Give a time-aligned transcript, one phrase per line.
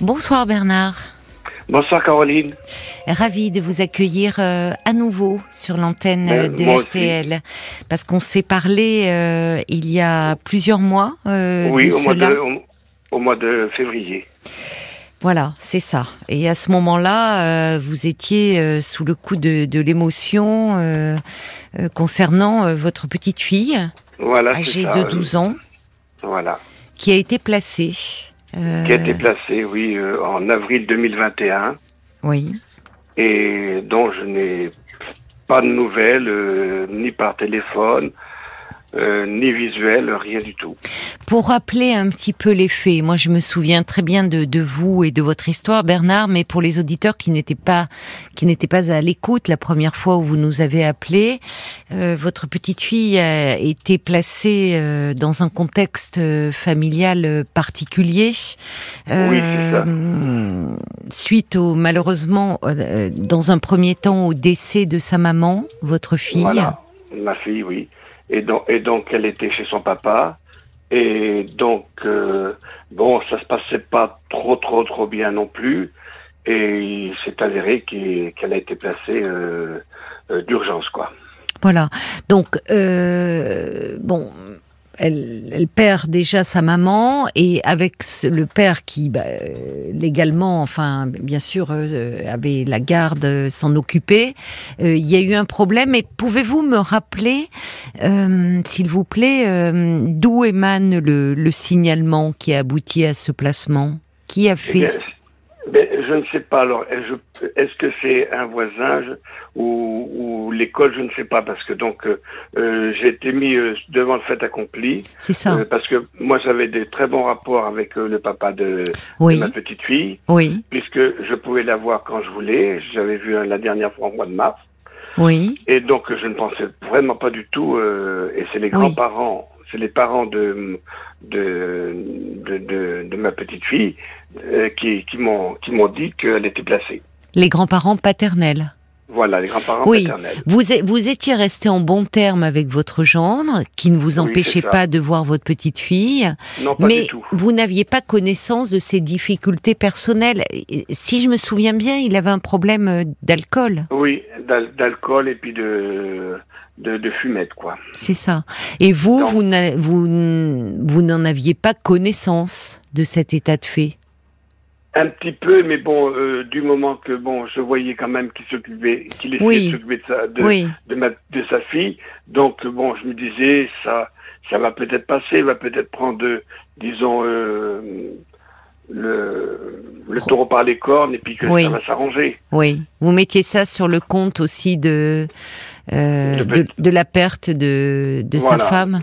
[0.00, 0.96] Bonsoir Bernard.
[1.68, 2.54] Bonsoir Caroline.
[3.06, 6.86] Ravi de vous accueillir euh, à nouveau sur l'antenne Ben, de aussi.
[6.86, 7.40] RTL.
[7.88, 12.14] Parce qu'on s'est parlé euh, il y a plusieurs mois euh, oui, de au mois
[12.14, 12.62] de, au,
[13.16, 14.26] au mois de février.
[15.20, 16.06] Voilà, c'est ça.
[16.28, 17.40] Et à ce moment-là,
[17.74, 21.16] euh, vous étiez euh, sous le coup de, de l'émotion euh,
[21.92, 23.76] concernant votre petite fille,
[24.20, 24.92] Voilà, âgée ça.
[24.92, 25.54] de 12 ans,
[26.22, 26.60] Voilà.
[26.94, 27.94] qui a été placée.
[28.56, 31.76] Euh, Qui a été placé, oui, euh, en avril 2021
[32.22, 32.54] Oui.
[33.16, 34.70] et dont je n'ai
[35.46, 38.10] pas de nouvelles, euh, ni par téléphone,
[38.94, 40.74] euh, ni visuel, rien du tout.
[41.26, 44.60] Pour rappeler un petit peu les faits, moi je me souviens très bien de, de
[44.60, 47.88] vous et de votre histoire, Bernard, mais pour les auditeurs qui n'étaient pas
[48.34, 51.40] qui n'étaient pas à l'écoute la première fois où vous nous avez appelé,
[51.92, 56.18] euh, votre petite fille a été placée euh, dans un contexte
[56.52, 58.32] familial particulier.
[59.10, 59.84] Oui, c'est ça.
[61.10, 62.58] Suite au malheureusement,
[63.12, 66.40] dans un premier temps, au décès de sa maman, votre fille.
[66.40, 66.80] Voilà,
[67.14, 67.88] ma fille, oui.
[68.30, 70.38] Et donc, et donc, elle était chez son papa.
[70.90, 72.54] Et donc, euh,
[72.90, 75.92] bon, ça se passait pas trop, trop, trop bien non plus.
[76.46, 79.78] Et il s'est avéré qu'elle a été placée euh,
[80.30, 81.12] euh, d'urgence, quoi.
[81.62, 81.88] Voilà.
[82.28, 84.30] Donc, euh, bon,
[84.98, 91.06] elle, elle perd déjà sa maman et avec le père qui, bah, euh, légalement, enfin,
[91.06, 94.34] bien sûr, euh, avait la garde, euh, s'en occupait,
[94.80, 95.94] euh, il y a eu un problème.
[95.94, 97.48] Et pouvez-vous me rappeler,
[98.02, 103.32] euh, s'il vous plaît, euh, d'où émane le, le signalement qui a abouti à ce
[103.32, 103.98] placement?
[104.26, 104.98] Qui a Eh fait
[105.70, 106.62] bien, ben, je ne sais pas.
[106.62, 106.84] Alors,
[107.56, 109.12] est-ce que c'est un voisin je-
[109.56, 110.08] ou,
[110.46, 112.20] ou l'école Je ne sais pas parce que donc euh,
[112.56, 115.56] euh, j'ai été mis euh, devant le fait accompli C'est ça.
[115.56, 118.84] euh, parce que moi j'avais des très bons rapports avec euh, le papa de,
[119.34, 122.80] de ma petite fille oui, puisque je pouvais la voir quand je voulais.
[122.92, 124.58] J'avais vu euh, la dernière fois au mois de mars
[125.16, 127.76] oui, et donc je ne pensais vraiment pas du tout.
[127.76, 128.72] euh, et c'est les Oui.
[128.72, 130.78] grands-parents, c'est les parents de
[131.22, 131.92] de,
[132.46, 133.96] de, de, de ma petite fille
[134.36, 137.02] euh, qui, qui m'ont qui m'ont dit qu'elle était placée.
[137.34, 138.74] les grands-parents paternels.
[139.10, 140.02] Voilà, les grands-parents Oui.
[140.04, 140.36] paternels.
[140.44, 144.86] Vous, vous étiez resté en bon terme avec votre gendre, qui ne vous empêchait pas
[144.86, 146.30] de voir votre petite fille,
[146.62, 147.24] Non, pas mais du tout.
[147.32, 150.44] vous n'aviez pas connaissance de ses difficultés personnelles.
[150.90, 155.36] Si je me souviens bien, il avait un problème euh, d'alcool, Oui, d'al- d'alcool et
[155.36, 156.36] puis de,
[156.76, 157.76] de, de fumette, quoi.
[157.94, 158.44] c'est ça.
[158.78, 159.30] Et vous, Non.
[159.30, 159.40] vous
[159.78, 160.02] vous
[160.86, 163.94] vous n'en aviez pas connaissance de cet état de fait.
[165.00, 168.44] Un petit peu, mais bon, euh, du moment que bon, je voyais quand même qu'il
[168.46, 169.66] s'occupait, qu'il essayait Oui.
[169.66, 171.98] de s'occuper de sa, de, oui, de, ma, de sa fille.
[172.26, 174.10] Donc bon, je me disais, ça,
[174.50, 176.42] ça va peut-être passer, il va peut-être prendre, euh,
[176.78, 177.80] disons, euh,
[178.90, 181.64] le, le taureau par les cornes et puis que Oui.
[181.64, 182.38] ça va s'arranger.
[182.52, 182.82] oui.
[183.00, 185.28] Vous mettiez ça sur le compte aussi de
[185.92, 186.42] euh,
[186.78, 189.02] De la perte de, de sa femme,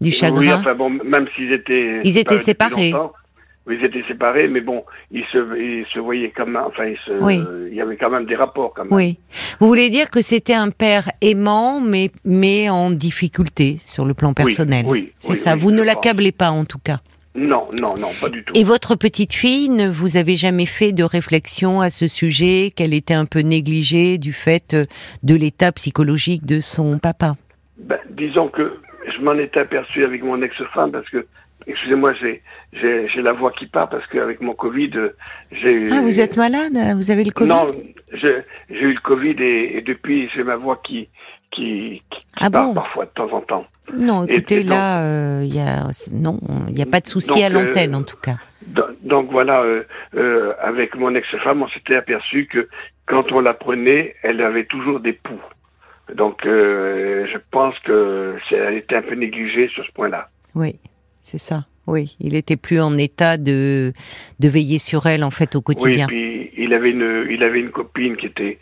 [0.00, 0.40] du chagrin.
[0.40, 2.92] Oui, enfin bon, même s'ils étaient, Ils étaient séparés.
[3.70, 7.12] Ils étaient séparés, mais bon, ils se, ils se voyaient quand même, enfin, ils se,
[7.22, 7.40] Oui.
[7.70, 8.92] il y avait quand même des rapports quand même.
[8.92, 9.18] Oui.
[9.60, 14.32] Vous voulez dire que c'était un père aimant, mais, mais en difficulté sur le plan
[14.34, 14.84] personnel.
[14.88, 15.56] oui, C'est oui, ça.
[15.56, 16.98] vous ne l'accablez pas, en tout cas.
[17.34, 18.52] Non, non, non, pas du tout.
[18.56, 22.92] Et votre petite fille, ne vous avez jamais fait de réflexion à ce sujet, qu'elle
[22.94, 24.84] était un peu négligée du fait euh,
[25.22, 27.36] de l'état psychologique de son papa?
[27.78, 28.78] Ben, disons que
[29.16, 31.26] je m'en étais aperçu avec mon ex-femme parce que,
[31.66, 32.42] excusez-moi, j'ai,
[33.16, 34.90] la voix qui part parce qu'avec mon Covid,
[35.52, 35.88] j'ai.
[35.92, 37.70] Ah, vous êtes malade Vous avez le Covid Non,
[38.12, 41.08] j'ai eu le Covid et, et depuis j'ai ma voix qui
[41.50, 43.66] qui, qui Ah part bon parfois de temps en temps.
[43.94, 46.38] Non, écoutez, et donc- là, euh, il y a, non,
[46.68, 48.36] il n'y a pas de souci à l'antenne, euh, en tout cas.
[48.66, 49.62] Do- Donc voilà,
[50.14, 52.68] euh, avec mon ex-femme, on s'était aperçu que
[53.06, 55.40] quand on la prenait, elle avait toujours des poux.
[56.14, 60.28] Donc je pense que elle était un peu négligée sur ce point-là.
[60.54, 60.78] Oui,
[61.28, 61.66] c'est ça.
[61.86, 63.92] Oui, il était plus en état de,
[64.40, 66.06] de veiller sur elle, en fait, au Oui, quotidien.
[66.06, 68.58] puis il avait une, il avait une copine qui était,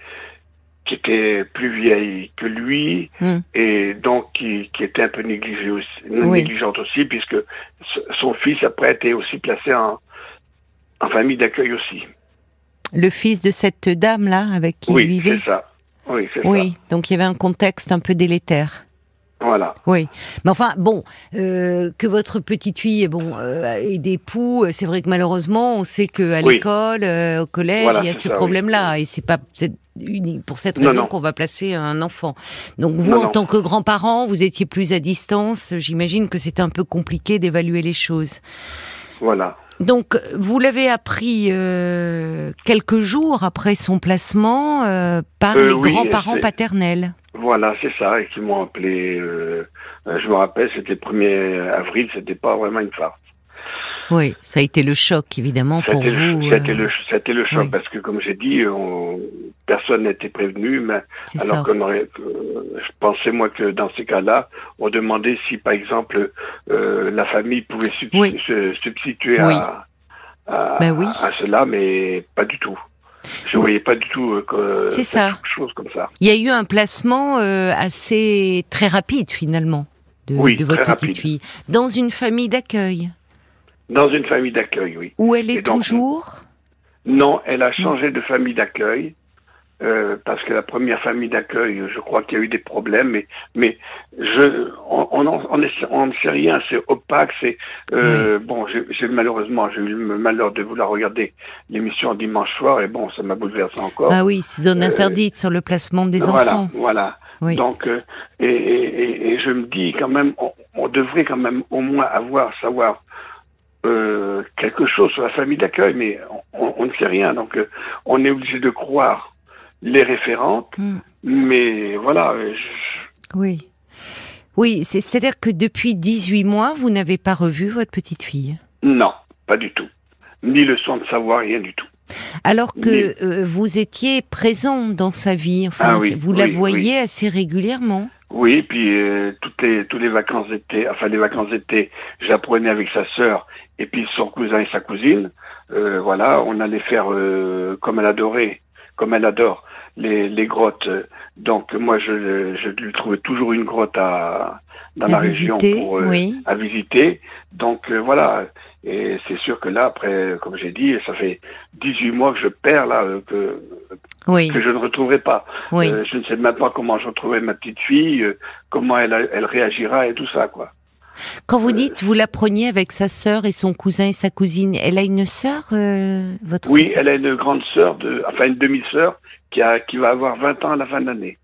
[0.86, 3.38] qui était plus vieille que lui Hmm.
[3.54, 6.42] et donc qui, qui était un peu négligée aussi, Oui.
[6.42, 7.36] négligente aussi, puisque
[8.20, 9.98] son fils après était aussi placé en,
[11.00, 12.02] en famille d'accueil aussi.
[12.92, 15.72] Le fils de cette dame-là, avec qui il oui, vivait c'est ça.
[16.08, 18.85] Oui, c'est Oui, donc il y avait un contexte un peu délétère.
[19.46, 19.74] Voilà.
[19.86, 20.08] Oui,
[20.44, 21.04] mais enfin bon,
[21.34, 25.76] euh, que votre petite fille, bon, euh, ait des poux, euh, c'est vrai que malheureusement,
[25.78, 26.54] on sait que à Oui.
[26.54, 28.34] l'école, euh, au collège, Voilà, il y a ce ça, oui.
[28.36, 32.34] problème-là, et c'est pas c'est unique pour cette Non, raison qu'on va placer un enfant.
[32.78, 33.30] Donc vous, Non, en non.
[33.30, 35.72] tant que grand-parent, vous étiez plus à distance.
[35.78, 38.40] J'imagine que c'était un peu compliqué d'évaluer les choses.
[39.20, 39.56] Voilà.
[39.80, 45.92] Donc, vous l'avez appris euh, quelques jours après son placement euh, par Euh, les oui,
[45.92, 47.12] grands-parents paternels.
[47.34, 49.18] Voilà, c'est ça, et qui m'ont appelé.
[49.18, 49.68] euh,
[50.06, 53.18] euh, je me rappelle, c'était le 1er avril, c'était pas vraiment une farce.
[54.10, 56.52] Oui, ça a été le choc, évidemment, pour C'était le, vous.
[56.52, 57.68] euh, le, c'était le choc oui.
[57.70, 59.18] parce que, comme j'ai dit, on-
[59.66, 61.00] personne n'était prévenu, mais
[61.40, 61.62] alors ça.
[61.66, 62.22] qu'on aurait, que-
[62.76, 64.48] je pensais moi que dans ces cas-là,
[64.78, 66.30] on demandait si, par exemple,
[66.70, 68.38] euh, la famille pouvait Oui.
[68.46, 69.54] se substituer Oui.
[69.54, 69.86] à,
[70.46, 72.78] à, Ben à cela, mais pas du tout.
[73.50, 73.62] Je Oui.
[73.62, 75.32] voyais pas du tout euh, que C'est ça.
[75.32, 76.08] quelque chose comme ça.
[76.20, 79.86] Il y a eu un placement euh, assez très rapide, finalement,
[80.28, 81.16] de, Oui, de votre petite rapide.
[81.16, 83.10] fille, dans une famille d'accueil,
[83.88, 85.12] Dans une famille d'accueil, oui.
[85.18, 86.40] où elle est donc, toujours?
[87.04, 89.14] Non, elle a changé de famille d'accueil.
[89.82, 93.10] euh, parce que la première famille d'accueil, je crois qu'il y a eu des problèmes,
[93.10, 93.76] mais, mais
[94.18, 97.58] je, on, on, on, est- on ne sait rien, c'est opaque, c'est
[97.92, 98.66] euh, bon.
[98.98, 101.34] J'ai malheureusement, j'ai eu le malheur de vouloir regarder
[101.68, 104.10] l'émission dimanche soir, et bon, ça m'a bouleversé encore.
[104.12, 106.70] Ah oui, zone Euh, interdite sur le placement des voilà, enfants.
[106.72, 107.18] voilà.
[107.42, 107.54] Oui.
[107.56, 108.00] Donc, euh,
[108.40, 111.82] et, et, et- et je me dis quand même, on, on devrait quand même au
[111.82, 113.04] moins avoir, savoir
[113.86, 116.18] euh, quelque chose sur la famille d'accueil, mais
[116.52, 117.34] on, on ne sait rien.
[117.34, 117.68] Donc, euh,
[118.04, 119.34] on est obligé de croire
[119.82, 120.98] les référentes, Hmm.
[121.22, 122.32] mais voilà.
[122.32, 123.68] euh, je- Oui.
[124.56, 128.56] Oui, c'est- c'est-à-dire que depuis 18 mois, vous n'avez pas revu votre petite fille?
[128.82, 129.12] non,
[129.46, 129.88] pas du tout.
[130.42, 131.86] Ni le son de savoir, rien du tout.
[132.44, 136.50] Alors que euh, vous étiez présent dans sa vie, enfin, Ah oui, vous la oui,
[136.52, 138.08] voyez assez régulièrement.
[138.30, 142.88] Oui, puis euh, toutes les tous les vacances d'été, enfin les vacances d'été, j'apprenais avec
[142.92, 143.46] sa sœur
[143.78, 145.30] et puis son cousin et sa cousine.
[145.72, 148.60] Euh, voilà, on allait faire euh, comme elle adorait,
[148.96, 149.64] comme elle adore
[149.96, 150.88] les les grottes.
[151.36, 154.60] Donc moi je je lui trouvais toujours une grotte à
[154.96, 156.34] dans À la région visiter, pour euh, oui.
[156.46, 157.20] à visiter.
[157.52, 158.46] Donc euh, voilà,
[158.84, 161.40] et c'est sûr que là après, comme j'ai dit, ça fait
[161.80, 163.62] 18 mois que je perds là euh, que
[164.26, 165.44] Oui, que je ne retrouverai pas.
[165.72, 165.88] oui.
[166.10, 168.24] Je ne sais même pas comment je retrouverai ma petite fille,
[168.70, 170.70] comment elle, elle réagira et tout ça, quoi.
[171.46, 174.74] Quand vous dites vous la preniez avec sa sœur et son cousin et sa cousine,
[174.74, 175.62] elle a une sœur,
[176.44, 179.18] votre Oui, elle a une grande sœur, de, enfin une demi-sœur,
[179.50, 181.38] qui, a, qui va avoir 20 ans à la fin de l'année.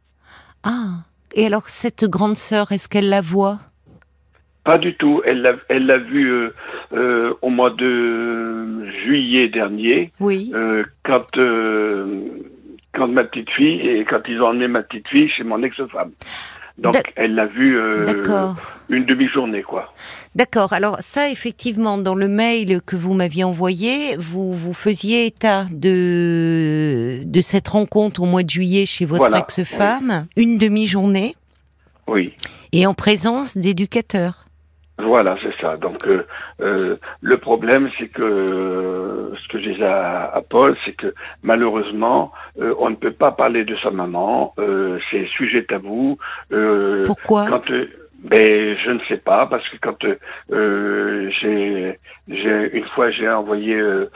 [0.63, 0.97] Ah,
[1.35, 3.59] et alors cette grande sœur, est-ce qu'elle la voit?
[4.65, 5.23] Pas du tout.
[5.25, 6.55] Elle l'a, elle l'a vu euh,
[6.93, 10.53] euh, au mois de juillet dernier, Oui.
[10.55, 11.27] euh, quand,
[12.95, 16.13] quand ma petite fille, et quand ils ont emmené ma petite fille chez mon ex-femme.
[16.79, 18.07] Donc, elle l'a vu euh,
[18.89, 19.93] une demi-journée, quoi.
[20.35, 20.73] D'accord.
[20.73, 27.21] Alors ça, effectivement, dans le mail que vous m'aviez envoyé, vous vous faisiez état de
[27.25, 31.37] de cette rencontre au mois de juillet chez votre Voilà, ex-femme, une demi-journée,
[32.09, 32.33] Oui.
[32.73, 34.42] et en présence d'éducateurs.
[34.99, 35.77] Voilà, c'est ça.
[35.77, 36.27] Donc euh,
[36.61, 41.15] euh, le problème, c'est que euh, ce que je disais à, à Paul, c'est que
[41.43, 44.55] malheureusement, euh, on ne peut pas parler de sa maman.
[44.59, 46.19] Euh, c'est sujet tabou.
[46.53, 47.47] Euh, Pourquoi?
[47.49, 47.63] quand
[48.23, 50.17] ben je ne sais pas parce que quand euh,
[50.53, 51.31] euh,
[52.29, 54.09] j'ai une fois j'ai envoyé euh,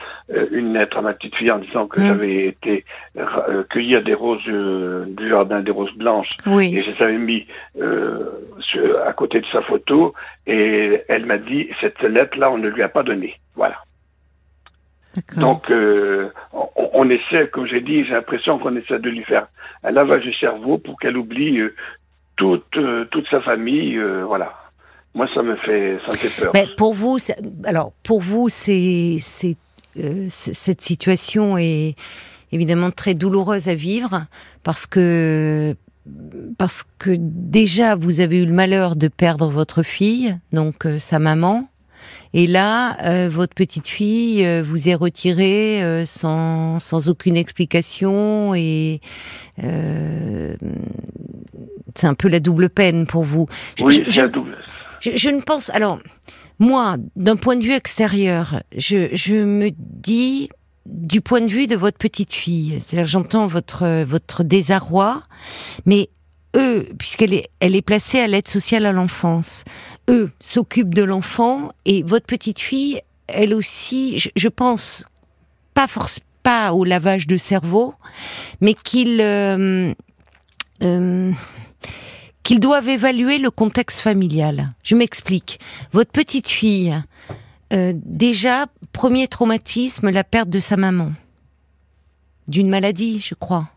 [0.51, 2.05] une lettre à ma petite fille en disant que Mm.
[2.07, 2.85] j'avais été
[3.17, 6.29] euh, cueillir des roses du jardin des roses blanches.
[6.77, 7.47] Et je les avais mis
[9.05, 10.13] à côté de sa photo
[10.45, 13.35] et elle m'a dit cette lettre là on ne lui a pas donnée.
[13.55, 13.75] Voilà.
[15.35, 19.47] Donc euh, on, on essaie comme j'ai dit j'ai l'impression qu'on essaie de lui faire
[19.83, 21.75] un lavage du cerveau pour qu'elle oublie euh,
[22.37, 24.53] toute euh, toute sa famille euh, voilà.
[25.13, 26.51] Moi ça me fait ça me fait peur.
[26.53, 27.17] Mais pour vous,
[27.65, 29.17] alors pour vous, c'est
[29.99, 31.95] euh, cette situation est
[32.51, 34.25] évidemment très douloureuse à vivre
[34.63, 35.75] parce que
[36.57, 41.19] parce que déjà vous avez eu le malheur de perdre votre fille, donc euh, sa
[41.19, 41.67] maman,
[42.37, 48.53] et là euh, votre petite fille euh, vous est retirée euh, sans sans aucune explication
[48.55, 49.01] et
[51.95, 53.47] c'est un peu la double peine pour vous.
[53.81, 54.57] Oui je- un double
[54.99, 55.69] je, je ne pense.
[55.71, 55.99] Alors,
[56.59, 60.49] moi, d'un point de vue extérieur, je, je me dis
[60.87, 62.77] du point de vue de votre petite fille.
[62.79, 65.21] C'est-à-dire, j'entends votre votre désarroi,
[65.85, 66.09] mais
[66.57, 69.63] eux, puisqu'elle est placée à l'aide sociale à l'enfance,
[70.09, 75.05] eux s'occupent de l'enfant et votre petite fille, elle aussi, je, pense
[75.73, 77.93] pas force pas au lavage de cerveau,
[78.61, 79.93] mais qu'il euh,
[80.83, 81.31] euh,
[82.43, 84.73] qu'ils doivent évaluer le contexte familial.
[84.81, 85.59] Je m'explique.
[85.91, 86.97] Votre petite fille,
[87.73, 91.11] euh, déjà, premier traumatisme, la perte de sa maman.
[92.47, 93.69] D'une maladie, je crois.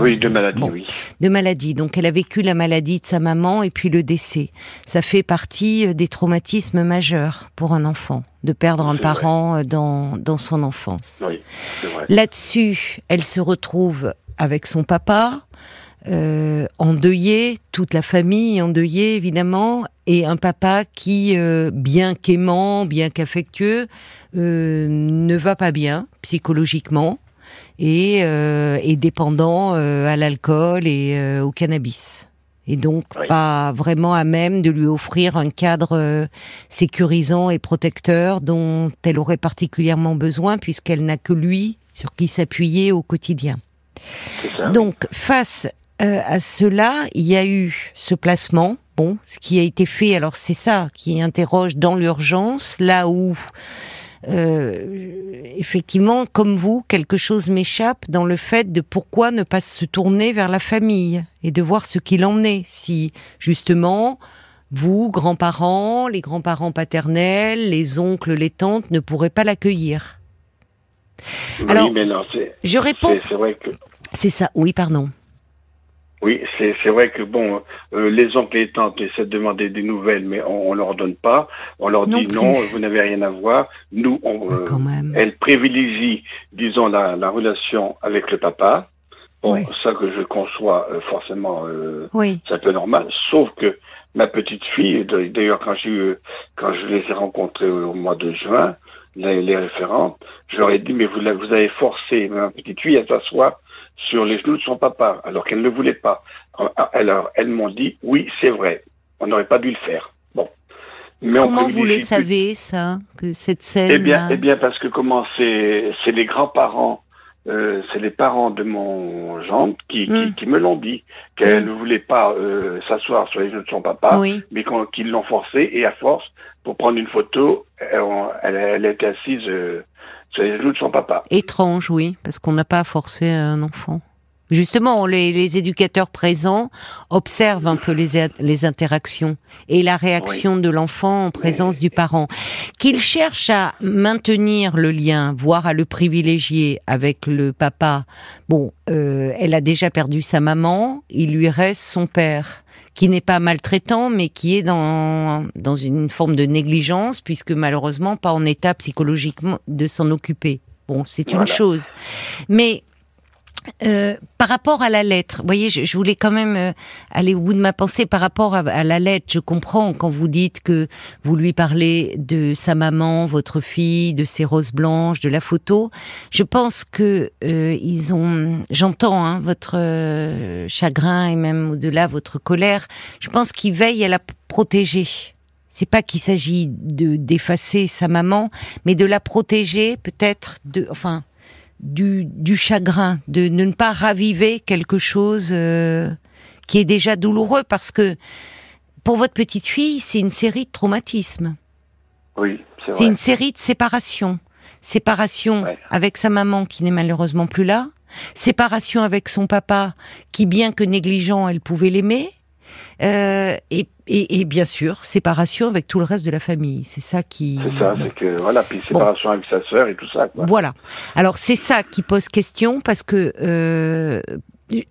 [0.00, 0.86] Oui, de maladie, oui.
[1.20, 1.74] De maladie.
[1.74, 4.50] Donc elle a vécu la maladie de sa maman et puis le décès.
[4.86, 9.62] Ça fait partie euh, des traumatismes majeurs pour un enfant, de perdre un parent euh,
[9.62, 11.22] dans, dans son enfance.
[11.28, 11.40] Oui.
[12.08, 15.42] Là-dessus, elle se retrouve avec son papa,
[16.06, 23.10] euh, endeuillé, toute la famille endeuillée évidemment, et un papa qui, euh, bien qu'aimant, bien
[23.10, 23.88] qu'affectueux,
[24.34, 27.18] ne va pas bien psychologiquement
[27.78, 32.28] et euh, est dépendant euh, à l'alcool et euh, au cannabis.
[32.66, 36.28] Et donc pas vraiment à même de lui offrir un cadre
[36.68, 42.92] sécurisant et protecteur dont elle aurait particulièrement besoin puisqu'elle n'a que lui sur qui s'appuyer
[42.92, 43.56] au quotidien.
[44.74, 45.66] Donc face
[45.98, 48.76] à cela, il y a eu ce placement.
[48.98, 53.34] Bon, ce qui a été fait, alors c'est ça qui interroge dans l'urgence, là où
[54.26, 59.84] euh, effectivement, comme vous, quelque chose m'échappe dans le fait de pourquoi ne pas se
[59.84, 62.62] tourner vers la famille et de voir ce qu'il en est.
[62.66, 64.18] Si justement,
[64.72, 70.18] vous, grands-parents, les grands-parents paternels, les oncles, les tantes ne pourraient pas l'accueillir.
[71.68, 72.24] Alors, mais non,
[72.62, 73.18] je réponds.
[73.28, 73.70] C'est vrai que.
[74.12, 74.50] C'est ça.
[74.54, 75.10] Oui, pardon.
[76.20, 77.62] Oui, c'est vrai que bon,
[77.94, 80.94] euh, les oncles et les tantes essaient de demander des nouvelles, mais on, on leur
[80.94, 81.48] donne pas.
[81.78, 83.68] On leur dit non, vous n'avez rien à voir.
[83.92, 88.88] Nous, on, euh, elle privilégie, disons, la, la, relation avec le papa.
[89.42, 91.62] Bon, ça que je conçois euh, forcément,
[92.12, 92.40] oui.
[92.48, 93.06] c'est un peu normal.
[93.30, 93.78] Sauf que
[94.16, 96.16] ma petite fille, d'ailleurs quand je
[96.56, 98.74] quand je les ai rencontrées au mois de juin,
[99.14, 102.96] les, les référentes, je leur ai dit mais vous, vous avez forcé ma petite fille
[102.96, 103.60] à s'asseoir
[104.08, 106.22] sur les genoux de son papa, alors qu'elle ne voulait pas.
[106.92, 108.82] Alors, elles m'ont dit, oui, c'est vrai,
[109.20, 110.12] on n'aurait pas dû le faire.
[110.34, 110.48] Bon.
[111.20, 114.88] Mais comment vous le savez, ça, que cette scène Eh bien, eh bien parce que
[114.88, 117.02] comment c'est, c'est les grands-parents,
[117.48, 120.34] euh, c'est les parents de mon gendre qui, qui, hmm.
[120.34, 121.02] qui, me l'ont dit,
[121.36, 121.66] qu'elle hmm.
[121.66, 125.68] ne voulait pas euh, s'asseoir sur les genoux de son papa, mais qu'ils l'ont forcé,
[125.72, 126.24] et à force,
[126.62, 129.46] pour prendre une photo, elle, elle, était assise...
[129.48, 129.84] Euh,
[130.30, 131.22] sur les genoux de son papa.
[131.30, 134.00] Étrange, oui, parce qu'on n'a pas forcé un enfant.
[134.50, 136.70] Justement, les, les, éducateurs présents
[137.10, 139.36] observent un peu les, les interactions
[139.68, 142.28] et la réaction de l'enfant en présence du parent.
[142.78, 148.06] Qu'il cherche à maintenir le lien, voire à le privilégier avec le papa.
[148.48, 152.64] Bon, euh, elle a déjà perdu sa maman, il lui reste son père
[152.98, 158.16] qui n'est pas maltraitant, mais qui est dans, dans une forme de négligence, puisque malheureusement
[158.16, 160.60] pas en état psychologiquement de s'en occuper.
[160.88, 161.90] Bon, c'est une chose.
[162.48, 162.82] Mais
[163.82, 166.72] euh, par rapport à la lettre, vous voyez, je, voulais quand même euh,
[167.10, 169.26] aller au bout de ma pensée par rapport à, la lettre.
[169.30, 170.88] Je comprends quand vous dites que
[171.24, 175.90] vous lui parlez de sa maman, votre fille, de ses roses blanches, de la photo.
[176.30, 179.76] Je pense que euh, ils ont, j'entends hein, votre
[180.68, 182.86] chagrin et même au-delà votre colère.
[183.20, 185.34] Je pense qu'ils veillent à la protéger.
[185.68, 188.50] C'est pas qu'il s'agit de d'effacer sa maman,
[188.84, 191.22] mais de la protéger, peut-être de, enfin
[191.80, 196.10] du, chagrin, de, ne pas raviver quelque chose euh,
[196.66, 198.16] qui est déjà douloureux, parce que
[199.04, 201.56] pour votre petite fille, c'est une série de traumatismes.
[202.36, 204.38] Oui, c'est C'est une série de séparations.
[204.80, 207.88] Séparation avec sa maman qui n'est malheureusement plus là.
[208.34, 209.94] Séparation avec son papa
[210.32, 212.30] qui, bien que négligent, elle pouvait l'aimer.
[213.02, 216.82] Euh, et, et, bien sûr, séparation avec tout le reste de la famille.
[216.84, 217.60] C'est ça qui.
[217.62, 220.28] C'est ça, c'est que voilà, puis séparation avec sa sœur et tout ça.
[220.28, 220.46] Quoi.
[220.46, 220.72] Voilà.
[221.14, 224.20] Alors c'est ça qui pose question parce que euh,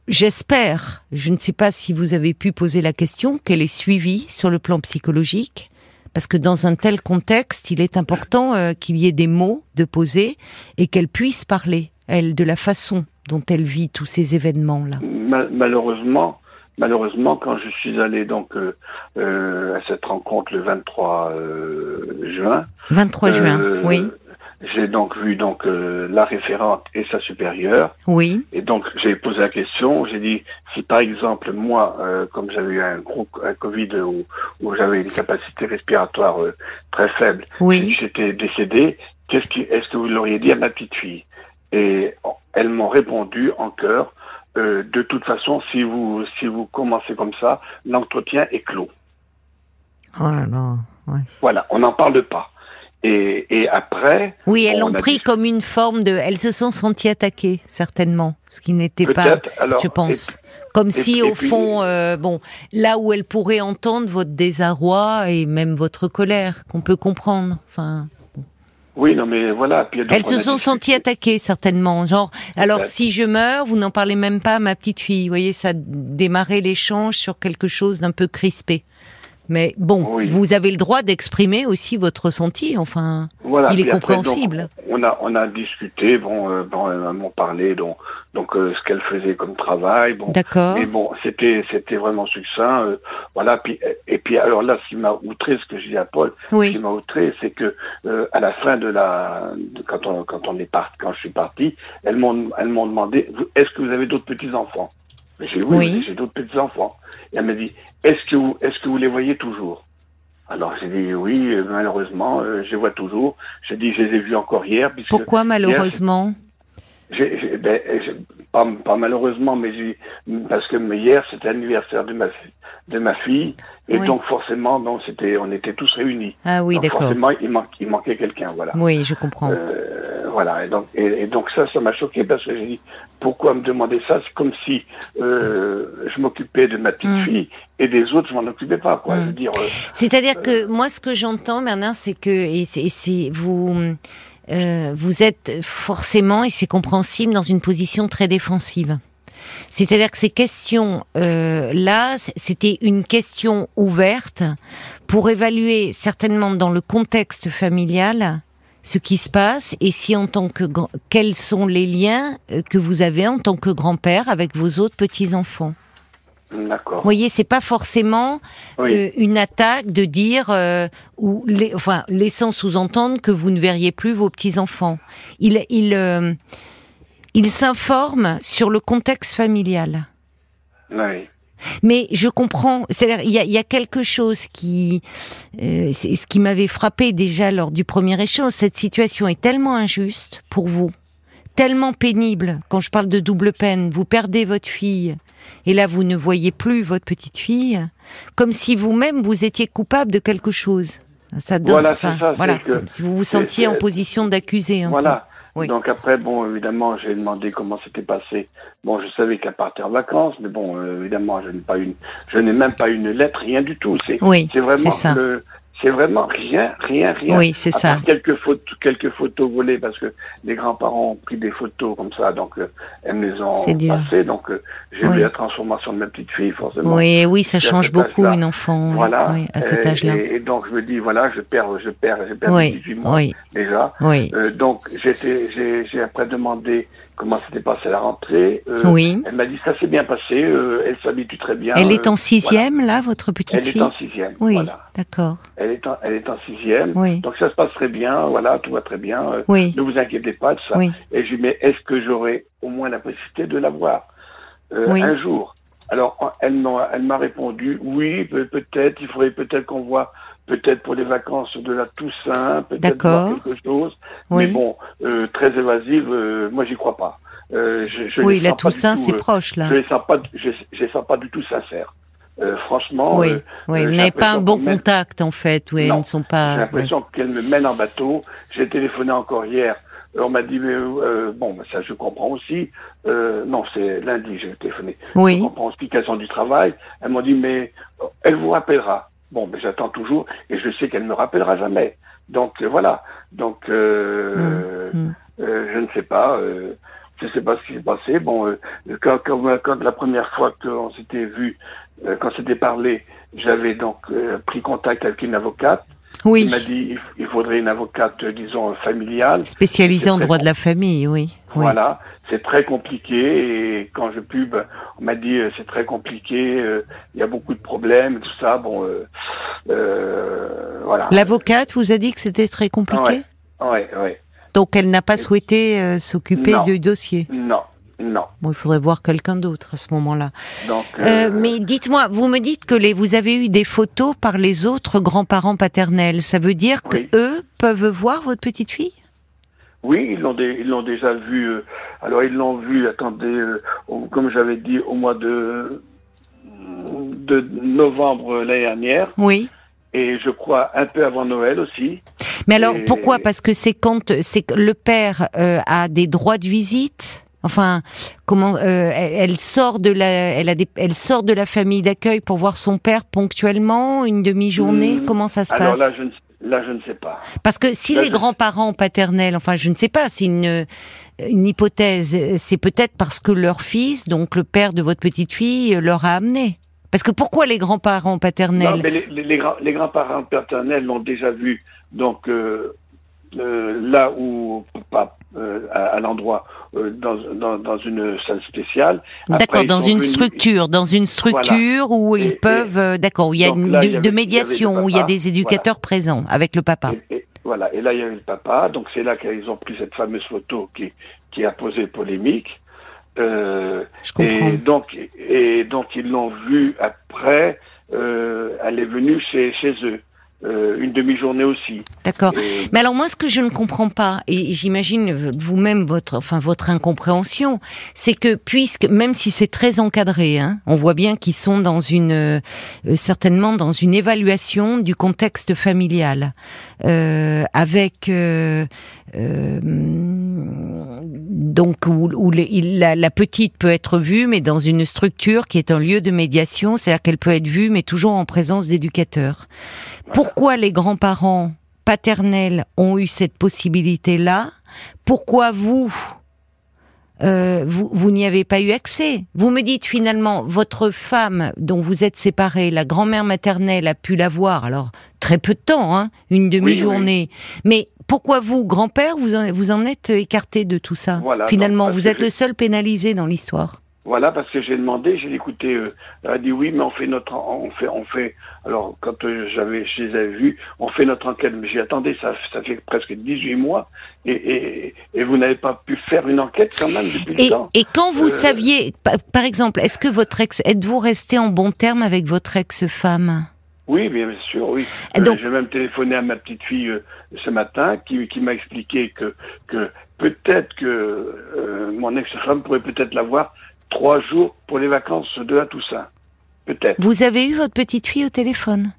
[0.08, 4.26] j'espère, je ne sais pas si vous avez pu poser la question, qu'elle est suivie
[4.30, 5.70] sur le plan psychologique.
[6.14, 9.64] Parce que dans un tel contexte, il est important euh, qu'il y ait des mots
[9.76, 10.38] de poser
[10.78, 14.98] et qu'elle puisse parler, elle, de la façon dont elle vit tous ces événements-là.
[15.52, 16.40] malheureusement,
[16.78, 18.76] malheureusement, quand je suis allé donc euh,
[19.18, 22.66] euh, à cette rencontre le 23 euh, juin.
[22.92, 24.10] 23 juin, oui.
[24.74, 27.94] J'ai donc vu donc la référente et sa supérieure.
[28.08, 28.44] Oui.
[28.52, 30.08] Et donc j'ai posé la question.
[30.08, 30.42] J'ai dit
[30.74, 31.96] si par exemple moi,
[32.34, 34.26] comme j'avais eu un gros un Covid où,
[34.60, 36.38] où j'avais une capacité respiratoire
[36.92, 37.82] très faible, oui.
[37.82, 41.24] si j'étais décédé, qu'est-ce qui est-ce que vous l'auriez dit à ma petite fille?
[41.72, 42.16] Et
[42.54, 44.12] elles m'ont répondu en chœur
[44.58, 48.90] euh, de toute façon, si vous, si vous commencez comme ça, l'entretien est clos.
[50.20, 50.78] Oh là là,
[51.42, 52.50] Voilà, on n'en parle pas.
[53.04, 54.36] Et, et, après.
[54.48, 56.12] Oui, elles l'ont pris comme une forme de.
[56.12, 58.36] Elles se sont senties attaquées, certainement.
[58.48, 59.40] Ce qui n'était pas.
[59.82, 60.38] je pense.
[60.74, 62.40] comme si, au fond, euh, bon,
[62.74, 67.60] là où elles pourraient entendre votre désarroi et même votre colère, qu'on peut comprendre.
[67.70, 68.08] Enfin.
[68.98, 69.86] Oui, non, mais voilà.
[69.86, 72.06] Puis, donc, Elles se sont senties attaquées certainement.
[72.08, 75.28] Genre, alors si je meurs, vous n'en parlez même pas à ma petite fille.
[75.28, 78.84] Vous voyez, ça démarrait l'échange sur quelque chose d'un peu crispé.
[79.50, 80.30] Mais bon, Oui.
[80.30, 82.78] vous avez le droit d'exprimer aussi votre ressenti.
[82.78, 84.58] Enfin, Voilà, il est après, compréhensible.
[84.58, 87.98] donc, on a on a discuté, bon, euh, bon elles m'ont parlé donc
[88.34, 90.32] donc euh, ce qu'elle faisait comme travail, bon.
[90.32, 90.76] d'accord.
[90.78, 92.98] Mais bon, c'était c'était vraiment succinct, euh,
[93.34, 93.58] voilà.
[93.58, 96.34] Puis et puis alors là, ce qui m'a outré, ce que je dis à Paul,
[96.52, 97.74] ce qui m'a outré, c'est que
[98.06, 101.20] euh, à la fin de la de- quand on quand on est parti, quand je
[101.20, 104.92] suis parti, elles m'ont elles m'ont demandé est-ce que vous avez d'autres petits enfants
[105.40, 106.04] J'ai oui, Oui.
[106.06, 106.96] j'ai d'autres petits enfants.
[107.34, 107.74] Et elle m'a dit
[108.04, 109.86] est-ce que vous est-ce que vous les voyez toujours?
[110.50, 113.36] Alors j'ai dit oui, malheureusement, euh, je les vois toujours.
[113.68, 116.34] J'ai dit je les ai vus encore hier puisque pourquoi malheureusement?
[117.12, 118.16] J'ai, j'ai- ben, j'ai-
[118.52, 119.98] pas, pas malheureusement, mais j'ai,
[120.50, 122.54] parce que hier c'était l'anniversaire de ma fi-
[122.88, 123.56] de ma fille
[123.90, 124.08] et Oui.
[124.08, 126.36] donc forcément donc c'était on était tous réunis.
[126.46, 127.02] Ah oui, donc d'accord.
[127.02, 128.72] forcément il, manque, il manquait quelqu'un, voilà.
[128.76, 129.52] Oui, je comprends.
[129.52, 132.80] Euh, voilà et donc et, et donc ça ça m'a choqué parce que j'ai dit
[133.20, 134.22] pourquoi me demander ça?
[134.26, 134.86] C'est comme si
[135.22, 137.24] euh, je m'occupais de ma petite Mm.
[137.26, 137.50] fille
[137.80, 139.18] et des autres je m'en occupais pas quoi.
[139.20, 139.62] Je veux dire euh,
[139.94, 143.96] C'est-à-dire que moi, ce que j'entends, Bernard, c'est que et c'est, et c'est- vous
[144.50, 149.00] euh, vous êtes forcément et c'est compréhensible dans une position très défensive.
[149.70, 154.44] C'est-à-dire que ces questions euh, c'était une question ouverte
[155.06, 158.42] pour évaluer certainement dans le contexte familial
[158.84, 160.64] ce qui se passe et si en tant que
[161.10, 164.96] quels sont les liens euh, que vous avez en tant que grand-père avec vos autres
[164.96, 165.74] petits enfants.
[166.52, 166.98] D'accord.
[166.98, 168.40] Vous voyez, c'est pas forcément
[168.78, 168.94] Oui.
[168.94, 170.88] euh, une attaque de dire euh,
[171.18, 175.00] ou les, enfin laissant sous-entendre que vous ne verriez plus vos petits enfants.
[175.40, 176.34] Il il euh,
[177.34, 180.08] il s'informe sur le contexte familial.
[180.92, 181.28] Oui.
[181.82, 185.02] Mais je comprends, c'est-à-dire il y a, il y a quelque chose qui,
[185.60, 188.52] c'est ce qui m'avait frappé déjà lors du premier échange.
[188.52, 190.92] Cette situation est tellement injuste pour vous,
[191.58, 192.60] tellement pénible.
[192.70, 195.18] Quand je parle de double peine, vous perdez votre fille
[195.66, 197.86] et là vous ne voyez plus votre petite fille,
[198.36, 201.00] comme si vous-même vous étiez coupable de quelque chose.
[201.40, 204.86] Ça donne, Voilà, enfin, ça, voilà, que- comme si vous vous sentiez en position d'accusé.
[204.86, 205.28] Voilà.
[205.56, 205.68] Oui.
[205.68, 208.48] Donc après, bon, évidemment, j'ai demandé comment c'était passé.
[208.84, 211.96] Bon, je savais qu'à partir de vacances, mais bon, euh, évidemment, je n'ai pas une,
[212.32, 213.98] je n'ai même pas une lettre, rien du tout.
[214.06, 215.16] C'est, Oui, c'est vraiment ça.
[215.16, 215.44] le,
[215.82, 217.38] c'est vraiment rien, rien, rien.
[217.38, 218.00] Oui, c'est ça.
[218.06, 220.12] quelques photos, quelques photos volées parce que
[220.44, 222.68] les grands-parents ont pris des photos comme ça, donc euh,
[223.04, 223.96] elles me les ont C'est dur.
[223.96, 224.24] passées.
[224.24, 224.62] Donc euh,
[224.92, 225.18] j'ai Oui.
[225.18, 226.96] vu la transformation de ma petite fille, forcément.
[226.96, 228.92] Oui, oui, ça change beaucoup une enfant.
[228.94, 229.28] Voilà.
[229.34, 230.16] oui, à cet Et- âge-là.
[230.16, 232.96] Et, et donc je me dis voilà, je perds, je perds, je perds Oui, 18
[232.96, 233.20] mois
[233.54, 233.94] déjà.
[234.02, 234.32] oui.
[234.34, 236.88] Euh, donc j'étais, j'ai, j'ai après demandé
[237.18, 238.64] comment s'était passé la rentrée.
[238.70, 239.22] Euh, oui.
[239.26, 241.74] Elle m'a dit ça s'est bien passé, euh, elle s'habitue très bien.
[241.76, 244.36] Elle est euh, en sixième, là, votre Elle petite est fille en sixième.
[244.40, 244.80] Oui, Voilà.
[244.96, 245.38] d'accord.
[245.58, 246.94] Elle est en, elle est en sixième.
[246.96, 248.28] Oui, Donc ça se passe très bien.
[248.28, 249.26] Voilà, tout va très bien.
[249.50, 250.78] oui, ne vous inquiétez pas de ça.
[250.78, 250.92] oui.
[251.12, 254.08] Et je lui dis mais est-ce que j'aurai au moins la possibilité de la voir
[254.72, 255.02] Oui.
[255.02, 255.54] un jour?
[255.90, 259.02] Alors elle m'a, elle m'a répondu oui, peut- peut-être.
[259.02, 260.12] Il faudrait peut-être qu'on voit
[260.48, 262.98] peut-être pour les vacances de la Toussaint, peut-être
[263.44, 263.96] quelque chose.
[264.30, 267.20] Oui, Mais bon, euh, très évasive, euh, moi j'y crois pas.
[267.54, 269.68] Euh, je, je oui la Toussaint, c'est euh, proche, là.
[269.70, 271.94] Je je, je les sens pas du tout sincères.
[272.68, 273.30] Franchement, Oui,
[273.68, 275.72] oui, vous n'avez pas un bon contact, en fait.
[275.72, 276.58] Oui, Non, elles ne sont j'ai pas.
[276.58, 278.22] l'impression qu'elle me mène en bateau.
[278.52, 279.76] J'ai téléphoné encore hier.
[280.20, 282.70] On m'a dit, mais euh, bon, ben, ça je comprends aussi.
[283.08, 284.96] Euh, non, c'est lundi, j'ai téléphoné.
[285.16, 286.76] Je Oui, comprends aussi qu'elles ont du travail.
[287.02, 287.74] Elles m'ont dit, mais
[288.22, 289.10] elle vous rappellera.
[289.32, 291.98] Bon, mais j'attends toujours et je sais qu'elle ne me rappellera jamais.
[292.30, 293.04] Donc euh, voilà.
[293.32, 295.16] Donc euh, Mm, mm.
[295.42, 296.38] euh, je ne sais pas.
[296.38, 296.74] Euh,
[297.20, 298.20] je ne sais pas ce qui s'est passé.
[298.20, 298.60] Bon, euh,
[299.02, 301.58] quand, quand, quand la première fois qu'on s'était vu,
[302.06, 305.84] euh, quand s'était parlé, j'avais donc euh, pris contact avec une avocate.
[306.26, 306.44] Oui.
[306.46, 309.46] Il m'a dit il, faudrait une avocate, euh, disons, familiale.
[309.46, 311.30] Spécialisée en droit de la famille, oui.
[311.56, 311.62] oui.
[311.62, 314.56] Voilà, c'est très compliqué et quand je pub,
[315.00, 318.40] on m'a dit euh, c'est très compliqué, euh, il y a beaucoup de problèmes, tout
[318.40, 318.58] ça.
[318.58, 319.08] Bon, euh,
[319.70, 321.08] euh, voilà.
[321.12, 323.22] L'avocate vous a dit que c'était très compliqué?
[323.62, 324.22] Ouais, ouais.
[324.54, 327.28] Donc elle n'a pas souhaité s'occuper du dossier?
[327.32, 327.62] Non,
[328.00, 328.26] non.
[328.42, 330.30] Bon, il faudrait voir quelqu'un d'autre à ce moment-là.
[330.70, 334.38] Euh, euh, mais dites-moi, vous me dites que les, vous avez eu des photos par
[334.38, 336.22] les autres grands-parents paternels.
[336.22, 337.10] Ça veut dire que Oui.
[337.16, 338.94] eux peuvent voir votre petite fille?
[339.84, 341.46] Oui, ils l'ont, dé- ils l'ont déjà vu.
[341.50, 341.66] euh,
[342.02, 342.88] alors ils l'ont vu.
[342.88, 345.82] Attendez, euh, au- comme j'avais dit, au mois de
[346.90, 349.50] de novembre l'année dernière Oui.
[349.94, 352.02] et je crois un peu avant Noël aussi.
[352.48, 353.20] Mais alors Et- pourquoi?
[353.20, 357.26] Parce que c'est quand c'est que le père euh, a des droits de visite?
[357.48, 357.82] Enfin,
[358.26, 361.82] comment euh, elle, elle sort de la, elle a des, elle sort de la famille
[361.82, 364.98] d'accueil pour voir son père ponctuellement, une demi-journée?
[364.98, 365.80] Hmm, Comment ça se Alors passe?
[365.80, 367.22] là, je ne, là, je ne sais pas.
[367.42, 370.66] Parce que si Là, les je- grands-parents paternels, enfin, je ne sais pas, c'est une,
[371.26, 375.76] une hypothèse, c'est peut-être parce que leur fils, donc le père de votre petite fille,
[375.82, 376.60] leur a amené.
[376.92, 378.72] Parce que pourquoi les grands-parents paternels?
[378.76, 381.64] Non, mais les, les, les grands- les grands-parents paternels l'ont déjà vu.
[381.94, 382.76] Donc, euh,
[383.38, 389.02] euh, là où, pas, euh, à, à l'endroit, euh, dans, dans, dans une salle spéciale.
[389.28, 393.42] D'accord, dans une venus- structure, dans une structure où Et- ils peuvent, d'accord, où il
[393.42, 395.80] y a une là, de, y avait- de médiation, où il y a des éducateurs
[395.80, 396.92] présents avec le papa.
[397.10, 397.74] Et, et- voilà.
[397.74, 398.70] Et là, il y avait le papa.
[398.70, 400.92] Donc, c'est là qu'ils ont pris cette fameuse photo qui,
[401.32, 402.50] qui a posé polémique.
[403.18, 404.48] Je comprends.
[404.50, 407.60] et donc, et donc ils l'ont vu après.
[407.92, 410.00] Elle est venue chez, chez eux.
[410.46, 411.82] Euh, une demi-journée aussi.
[412.06, 412.32] D'accord.
[412.38, 416.38] Et- Mais alors moi, ce que je ne comprends pas, et j'imagine vous-même votre, enfin
[416.38, 417.60] votre incompréhension,
[417.96, 421.80] c'est que puisque même si c'est très encadré, hein, on voit bien qu'ils sont dans
[421.80, 422.40] une, euh,
[422.94, 426.34] certainement dans une évaluation du contexte familial,
[426.86, 428.68] euh, avec euh,
[429.16, 429.60] euh,
[431.38, 435.48] donc où, où les- il- la, la petite peut être vue, mais dans une structure
[435.48, 438.68] qui est un lieu de médiation, c'est-à-dire qu'elle peut être vue, mais toujours en présence
[438.68, 439.48] d'éducateurs.
[440.14, 441.52] Pourquoi les grands-parents
[441.86, 444.52] paternels ont eu cette possibilité-là?
[445.06, 445.94] Pourquoi vous,
[447.24, 449.26] euh, vous, vous n'y avez pas eu accès?
[449.36, 454.16] Vous me dites finalement, votre femme dont vous êtes séparés, la grand-mère maternelle a pu
[454.16, 457.30] la voir, alors très peu de temps, hein, une demi-journée.
[457.64, 461.90] Mais pourquoi vous, grand-père, vous en, vous en êtes écarté de tout ça Voilà, Finalement,
[461.92, 463.82] vous êtes le seul pénalisé dans l'histoire.
[464.06, 465.94] Voilà, parce que j'ai demandé, j'ai écouté, euh,
[466.24, 468.36] elle a dit oui, mais on fait notre, on fait, on fait.
[468.66, 471.52] Alors quand euh, j'avais, je les avais vus, on fait notre enquête.
[471.60, 473.90] Mais j'ai attendu, ça, ça fait presque 18 mois,
[474.26, 477.50] et, et, et vous n'avez pas pu faire une enquête quand même depuis le Et,
[477.50, 477.70] temps.
[477.74, 481.48] et quand vous Euh, saviez, pa- par exemple, est-ce que votre ex, êtes-vous resté en
[481.50, 483.48] bon terme avec votre ex-femme?
[483.88, 484.86] Oui, bien sûr, oui.
[485.18, 487.04] Euh, donc- J'ai même téléphoné à ma petite fille euh,
[487.44, 489.34] ce matin, qui, qui m'a expliqué que,
[489.68, 493.54] que peut-être que euh, mon ex-femme pourrait peut-être l'avoir
[493.90, 496.08] trois jours pour les vacances de la Toussaint.
[496.66, 497.00] Peut-être.
[497.02, 498.92] Vous avez eu votre petite fille au téléphone?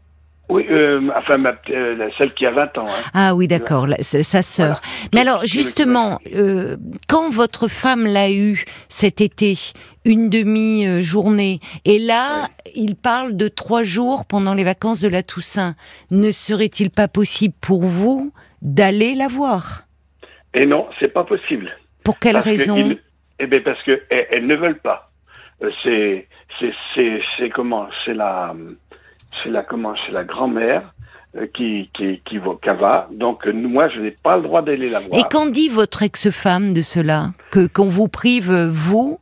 [0.50, 2.86] Oui, euh, enfin, ma, euh, celle qui a 20 ans.
[2.88, 3.10] Hein.
[3.12, 4.80] Ah oui, d'accord, sa sœur.
[5.12, 9.58] Mais alors, justement, euh, quand votre femme l'a eu cet été,
[10.06, 15.74] une demi-journée, et là, il parle de trois jours pendant les vacances de la Toussaint,
[16.10, 18.32] ne serait-il pas possible pour vous
[18.62, 19.82] d'aller la voir?
[20.54, 21.70] Et non, c'est pas possible.
[22.04, 22.76] Pour quelle Parce que raison?
[22.78, 22.98] ils-
[23.38, 25.10] Eh bien, parce que elles, elles ne veulent pas.
[25.62, 26.26] Euh, c'est,
[26.58, 27.86] c'est, c'est, c'est comment?
[28.04, 28.54] C'est la,
[29.42, 30.94] c'est la comment C'est la grand-mère
[31.36, 33.08] euh, qui, qui, qui va.
[33.12, 35.20] Donc euh, moi, je n'ai pas le droit d'aller la voir.
[35.20, 39.18] Et qu'en dit votre ex-femme de cela Que qu'on vous prive vous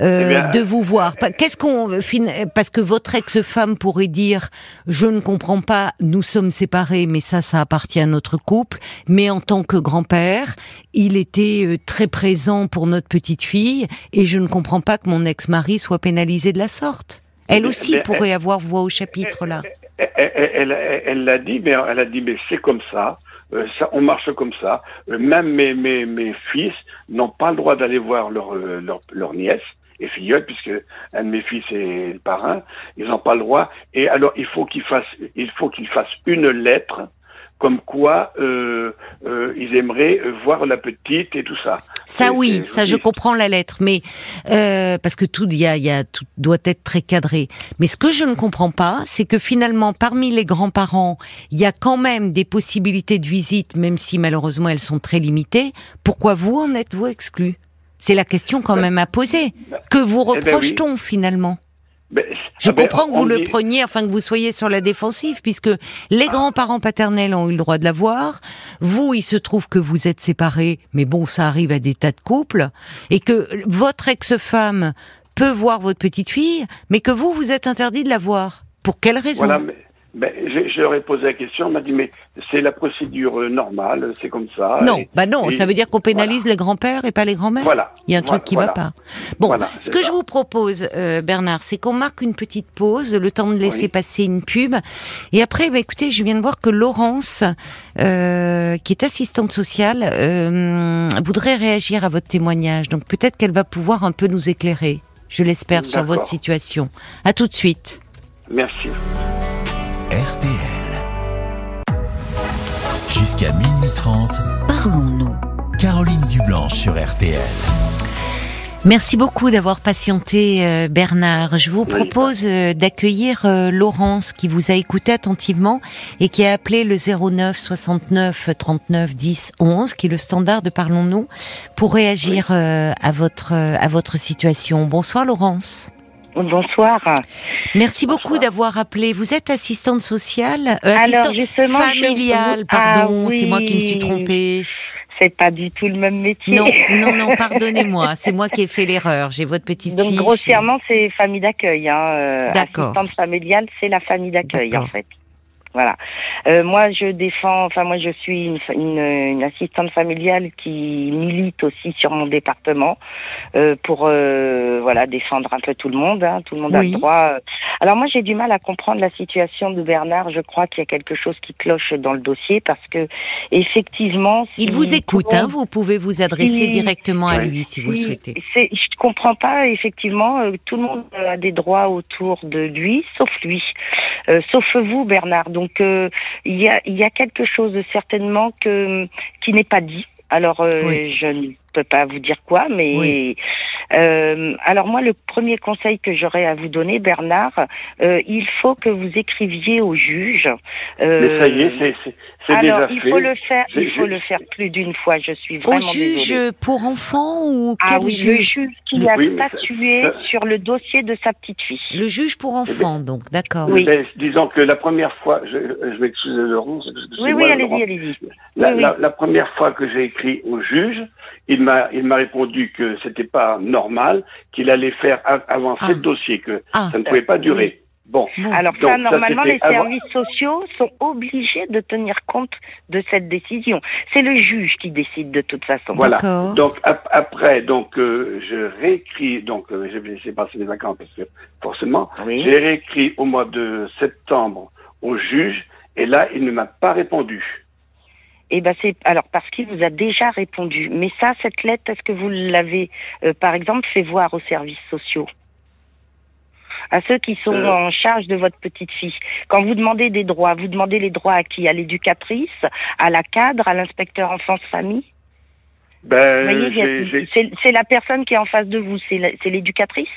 [0.00, 4.08] euh, Eh bien, de vous voir Pa- Qu'est-ce qu'on fin- parce que votre ex-femme pourrait
[4.08, 4.48] dire
[4.88, 8.78] je ne comprends pas, nous sommes séparés, mais ça, ça appartient à notre couple.
[9.06, 10.56] Mais en tant que grand-père,
[10.94, 15.08] il était euh, très présent pour notre petite fille, et je ne comprends pas que
[15.08, 17.21] mon ex-mari soit pénalisé de la sorte.
[17.48, 19.62] Elle aussi mais- pourrait avoir voix au chapitre là.
[19.98, 23.18] Elle, l'a dit, mais elle a dit, mais c'est comme ça.
[23.52, 24.82] euh, ça, on marche comme ça.
[25.10, 26.72] Euh, même mes, mes, mes fils
[27.08, 29.60] n'ont pas le droit d'aller voir leur, euh, leur, leur nièce
[30.00, 30.70] et filleule, puisque
[31.12, 32.62] un de mes fils est le parrain.
[32.96, 33.70] Ils n'ont pas le droit.
[33.94, 35.04] Et alors, il faut qu'ils fassent,
[35.36, 37.02] il faut qu'ils fassent une lettre
[37.62, 38.90] comme quoi euh,
[39.24, 41.80] euh, ils aimeraient voir la petite et tout ça.
[42.06, 44.02] Ça Et- oui, et ça je comprends la lettre, mais
[44.50, 47.46] euh, parce que tout, y a, y a, tout doit être très cadré.
[47.78, 51.18] Mais ce que je ne comprends pas, c'est que finalement, parmi les grands-parents,
[51.52, 55.20] il y a quand même des possibilités de visite, même si malheureusement elles sont très
[55.20, 55.72] limitées.
[56.02, 57.54] Pourquoi vous en êtes-vous exclu
[57.98, 59.54] C'est la question quand même à poser.
[59.88, 60.50] Que vous eh ben oui.
[60.50, 61.58] reproche-t-on finalement?
[62.12, 62.24] Ben,
[62.60, 65.40] je ah ben, comprends que vous le preniez, enfin que vous soyez sur la défensive,
[65.42, 65.70] puisque
[66.10, 68.40] les grands-parents paternels ont eu le droit de la voir.
[68.80, 72.12] Vous, il se trouve que vous êtes séparés, mais bon, ça arrive à des tas
[72.12, 72.68] de couples,
[73.08, 74.92] et que votre ex-femme
[75.34, 78.66] peut voir votre petite fille, mais que vous, vous êtes interdit de la voir.
[78.82, 79.46] Pour quelle raison?
[79.46, 79.76] Voilà, mais,
[80.14, 82.10] ben, je, je leur ai posé la question, on m'a dit, mais
[82.50, 84.80] c'est la procédure euh, normale, c'est comme ça.
[84.82, 87.34] Non, et- bah non, et- ça veut dire qu'on pénalise les grands-pères et pas les
[87.34, 87.64] grands-mères.
[87.64, 87.94] Voilà.
[88.06, 88.68] Il y a un Voilà, truc qui voilà.
[88.68, 88.92] va pas.
[89.40, 90.06] Bon, ce que ça.
[90.08, 93.82] je vous propose, euh, Bernard, c'est qu'on marque une petite pause, le temps de laisser
[93.84, 93.88] Oui.
[93.88, 94.74] passer une pub.
[95.32, 97.42] Et après, bah, écoutez, je viens de voir que Laurence,
[97.98, 102.88] euh, qui est assistante sociale, euh, voudrait réagir à votre témoignage.
[102.90, 106.90] Donc peut-être qu'elle va pouvoir un peu nous éclairer, je l'espère, sur votre situation.
[107.24, 108.00] À tout de suite.
[108.50, 108.88] Merci.
[110.12, 110.52] RTL.
[113.18, 114.30] Jusqu'à minuit 30,
[114.68, 115.34] Parlons-nous.
[115.78, 117.40] Caroline Dublanche sur RTL.
[118.84, 121.56] Merci beaucoup d'avoir patienté, euh, Bernard.
[121.56, 125.80] Je vous propose euh, d'accueillir euh, Laurence qui vous a écouté attentivement
[126.20, 130.68] et qui a appelé le 09 69 39 10 11, qui est le standard de
[130.68, 131.26] Parlons-nous,
[131.74, 134.84] pour réagir à votre à votre situation.
[134.84, 135.90] Bonsoir, Laurence.
[136.34, 137.00] Bonsoir.
[137.74, 139.12] Merci beaucoup d'avoir appelé.
[139.12, 144.62] Vous êtes assistante sociale, assistante familiale, pardon, ah c'est moi qui me suis trompée
[145.18, 146.54] c'est pas du tout le même métier.
[146.54, 149.30] Non, non, non, pardonnez-moi, c'est moi qui ai fait l'erreur.
[149.30, 151.88] J'ai votre petite Donc grossièrement, c'est famille d'accueil.
[151.88, 151.96] Hein.
[151.96, 152.96] Euh, D'accord.
[152.96, 155.06] Assistante familiale, c'est la famille d'accueil en fait.
[155.74, 155.96] Voilà.
[156.46, 157.64] Euh, moi, je défends.
[157.64, 162.98] Enfin, moi, je suis une, une, une, assistante familiale qui milite aussi sur mon département
[163.54, 166.22] euh, pour euh, voilà défendre un peu tout le monde.
[166.24, 167.38] Hein, tout le monde a le droit.
[167.80, 170.30] Alors moi, j'ai du mal à comprendre la situation de Bernard.
[170.30, 173.08] Je crois qu'il y a quelque chose qui cloche dans le dossier parce que
[173.50, 175.32] effectivement, il vous écoute.
[175.32, 178.34] Hein, vous pouvez vous adresser directement à lui si vous le souhaitez.
[178.54, 179.66] Je comprends pas.
[179.68, 183.62] Effectivement, euh, tout le monde a des droits autour de lui, sauf lui,
[184.28, 185.50] euh, sauf vous, Bernard.
[185.50, 186.08] Donc euh,
[186.44, 189.06] il y a il y a quelque chose certainement que
[189.44, 190.06] qui n'est pas dit.
[190.30, 193.36] Alors je ne peux pas vous dire quoi, mais
[193.92, 197.66] euh, alors moi, le premier conseil que j'aurais à vous donner, Bernard,
[198.00, 200.48] euh, il faut que vous écriviez au juge.
[201.00, 202.14] Euh, mais ça y est, c'est
[202.48, 205.18] alors, déjà il faut le faire, il faut le faire plus d'une fois.
[205.18, 206.50] Je suis vraiment Au juge désolée.
[206.60, 210.02] pour enfants ou Ah quel oui, juge le juge qui a Oui, mais ça- statué
[210.02, 211.78] ça- sur le dossier de sa petite fille.
[211.94, 213.68] Le juge pour enfants, donc, d'accord.
[213.70, 213.84] Oui.
[213.86, 216.88] Mais disons que la première fois, je, je m'excuse Laurence.
[217.20, 218.16] Oui, oui, allez-y, allez-y.
[218.56, 218.82] La, Oui, oui.
[218.82, 221.02] la- la première fois que j'ai écrit au juge,
[221.48, 225.92] il m'a il m'a répondu que c'était pas normal, qu'il allait faire av- avancer Ah.
[225.92, 226.88] le dossier, que Ah.
[226.92, 227.81] ça ne pouvait pas durer.
[228.06, 228.28] Bon.
[228.52, 232.52] Alors Donc, ça, normalement, les avant- services sociaux sont obligés de tenir compte
[232.88, 233.80] de cette décision.
[234.12, 235.94] C'est le juge qui décide de toute façon.
[235.94, 236.18] Voilà.
[236.56, 239.88] Donc ap- après, donc euh, je réécris, donc euh,
[240.22, 241.22] j'ai passer les vacances parce que
[241.62, 242.42] forcément, Oui.
[242.44, 245.64] j'ai réécrit au mois de septembre au juge
[245.96, 247.42] et là il ne m'a pas répondu.
[248.50, 250.90] Eh ben c'est alors parce qu'il vous a déjà répondu.
[250.92, 252.90] Mais ça, cette lettre, est-ce que vous l'avez,
[253.24, 255.26] euh, par exemple, fait voir aux services sociaux?
[256.90, 257.66] À ceux qui sont Euh.
[257.68, 259.14] en charge de votre petite fille.
[259.48, 261.68] Quand vous demandez des droits, vous demandez les droits à qui?
[261.68, 262.48] À l'éducatrice,
[262.98, 265.04] à la cadre, à l'inspecteur enfance-famille
[266.04, 266.72] Ben,
[267.62, 270.08] c'est la personne qui est en face de vous, c'est l'éducatrice?